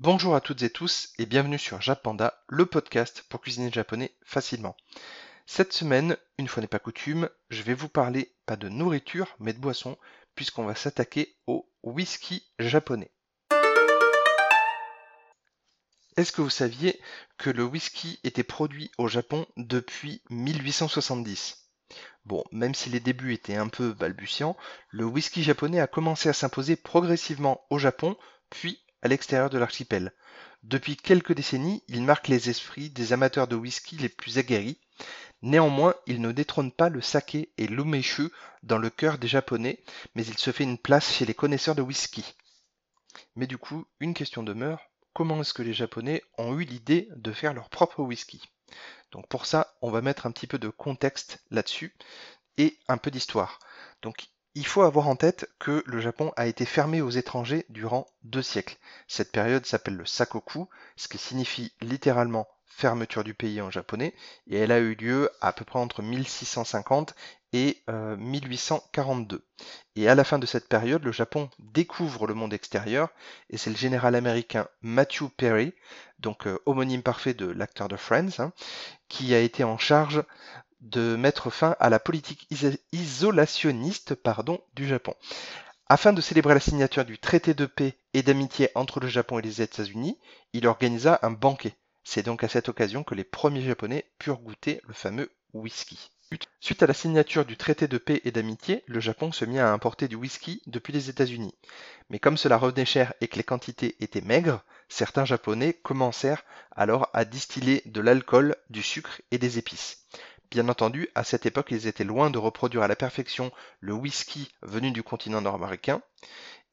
[0.00, 4.74] Bonjour à toutes et tous et bienvenue sur Japanda, le podcast pour cuisiner japonais facilement.
[5.44, 9.52] Cette semaine, une fois n'est pas coutume, je vais vous parler pas de nourriture mais
[9.52, 9.98] de boisson
[10.34, 13.10] puisqu'on va s'attaquer au whisky japonais.
[16.16, 16.98] Est-ce que vous saviez
[17.36, 21.58] que le whisky était produit au Japon depuis 1870
[22.24, 24.56] Bon, même si les débuts étaient un peu balbutiants,
[24.88, 28.16] le whisky japonais a commencé à s'imposer progressivement au Japon,
[28.48, 30.12] puis à l'extérieur de l'archipel.
[30.62, 34.78] Depuis quelques décennies, il marque les esprits des amateurs de whisky les plus aguerris.
[35.42, 38.30] Néanmoins, il ne détrône pas le saké et l'umeshu
[38.62, 39.82] dans le cœur des Japonais,
[40.14, 42.34] mais il se fait une place chez les connaisseurs de whisky.
[43.36, 47.32] Mais du coup, une question demeure, comment est-ce que les Japonais ont eu l'idée de
[47.32, 48.42] faire leur propre whisky?
[49.12, 51.96] Donc pour ça, on va mettre un petit peu de contexte là-dessus
[52.58, 53.58] et un peu d'histoire.
[54.02, 58.06] Donc il faut avoir en tête que le Japon a été fermé aux étrangers durant
[58.24, 58.76] deux siècles.
[59.06, 64.14] Cette période s'appelle le Sakoku, ce qui signifie littéralement fermeture du pays en japonais,
[64.48, 67.14] et elle a eu lieu à peu près entre 1650
[67.52, 69.36] et 1842.
[69.36, 69.40] Euh,
[69.96, 73.10] et à la fin de cette période, le Japon découvre le monde extérieur,
[73.50, 75.74] et c'est le général américain Matthew Perry,
[76.20, 78.52] donc euh, homonyme parfait de l'acteur de Friends, hein,
[79.08, 80.22] qui a été en charge
[80.80, 82.48] de mettre fin à la politique
[82.92, 84.14] isolationniste
[84.74, 85.14] du Japon.
[85.88, 89.42] Afin de célébrer la signature du traité de paix et d'amitié entre le Japon et
[89.42, 90.18] les États-Unis,
[90.52, 91.74] il organisa un banquet.
[92.04, 96.10] C'est donc à cette occasion que les premiers Japonais purent goûter le fameux whisky.
[96.60, 99.72] Suite à la signature du traité de paix et d'amitié, le Japon se mit à
[99.72, 101.56] importer du whisky depuis les États-Unis.
[102.08, 107.10] Mais comme cela revenait cher et que les quantités étaient maigres, certains Japonais commencèrent alors
[107.14, 110.04] à distiller de l'alcool, du sucre et des épices.
[110.50, 114.50] Bien entendu, à cette époque, ils étaient loin de reproduire à la perfection le whisky
[114.62, 116.02] venu du continent nord-américain,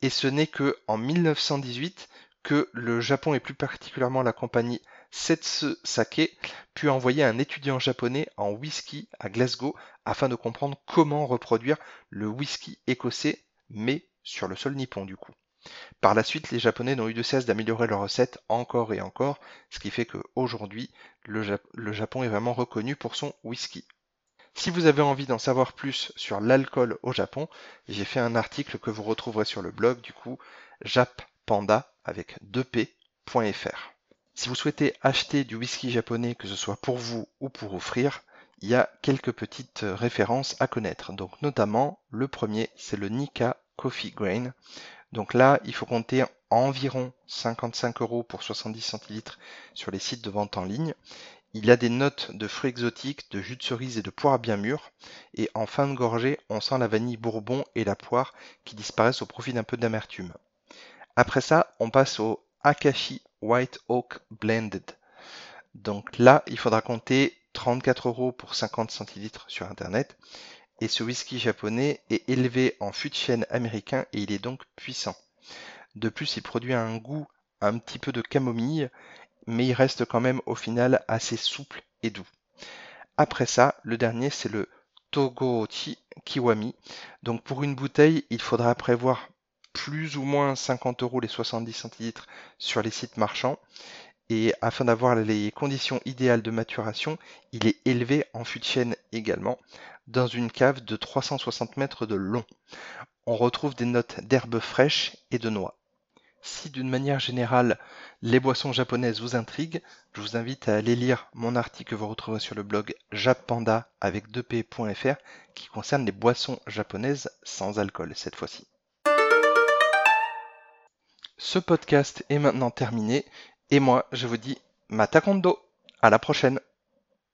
[0.02, 2.10] et ce n'est que en 1918
[2.42, 6.40] que le Japon et plus particulièrement la compagnie Setsu Sake
[6.74, 9.76] put envoyer un étudiant japonais en whisky à Glasgow
[10.06, 11.78] afin de comprendre comment reproduire
[12.10, 15.34] le whisky écossais, mais sur le sol nippon du coup.
[16.02, 19.40] Par la suite, les Japonais n'ont eu de cesse d'améliorer leurs recettes encore et encore,
[19.70, 20.92] ce qui fait qu'aujourd'hui,
[21.24, 23.86] le, le Japon est vraiment reconnu pour son whisky.
[24.56, 27.48] Si vous avez envie d'en savoir plus sur l'alcool au Japon,
[27.88, 30.40] j'ai fait un article que vous retrouverez sur le blog du coup
[30.82, 33.94] jappanda avec 2p.fr.
[34.34, 38.22] Si vous souhaitez acheter du whisky japonais, que ce soit pour vous ou pour offrir,
[38.60, 41.14] il y a quelques petites références à connaître.
[41.14, 44.54] Donc notamment, le premier, c'est le Nika Coffee Grain.
[45.14, 49.40] Donc là, il faut compter environ 55 euros pour 70 centilitres
[49.74, 50.94] sur les sites de vente en ligne.
[51.54, 54.58] Il a des notes de fruits exotiques, de jus de cerise et de poire bien
[54.58, 54.92] mûres.
[55.34, 58.34] Et en fin de gorgée, on sent la vanille bourbon et la poire
[58.66, 60.34] qui disparaissent au profit d'un peu d'amertume.
[61.16, 64.84] Après ça, on passe au Akashi White Oak Blended.
[65.74, 70.18] Donc là, il faudra compter 34 euros pour 50 centilitres sur Internet.
[70.80, 74.62] Et ce whisky japonais est élevé en fût de chêne américain et il est donc
[74.76, 75.16] puissant.
[75.96, 77.28] De plus, il produit un goût
[77.62, 78.90] un petit peu de camomille,
[79.48, 82.28] mais il reste quand même au final assez souple et doux.
[83.18, 84.70] Après ça, le dernier, c'est le
[85.10, 86.76] Togochi Kiwami.
[87.24, 89.30] Donc pour une bouteille, il faudra prévoir
[89.74, 92.28] plus ou moins 50 euros les 70 centilitres
[92.60, 93.58] sur les sites marchands.
[94.30, 97.18] Et afin d'avoir les conditions idéales de maturation,
[97.54, 99.58] il est élevé en fût de chêne également
[100.08, 102.46] dans une cave de 360 mètres de long.
[103.26, 105.78] On retrouve des notes d'herbes fraîches et de noix.
[106.42, 107.78] Si d'une manière générale
[108.22, 109.82] les boissons japonaises vous intriguent,
[110.14, 113.90] je vous invite à aller lire mon article que vous retrouverez sur le blog jappanda
[114.00, 115.18] avec 2p.fr
[115.56, 118.68] qui concerne les boissons japonaises sans alcool cette fois-ci.
[121.38, 123.26] Ce podcast est maintenant terminé
[123.70, 124.58] et moi je vous dis
[124.90, 125.60] matakondo.
[126.02, 126.60] À la prochaine.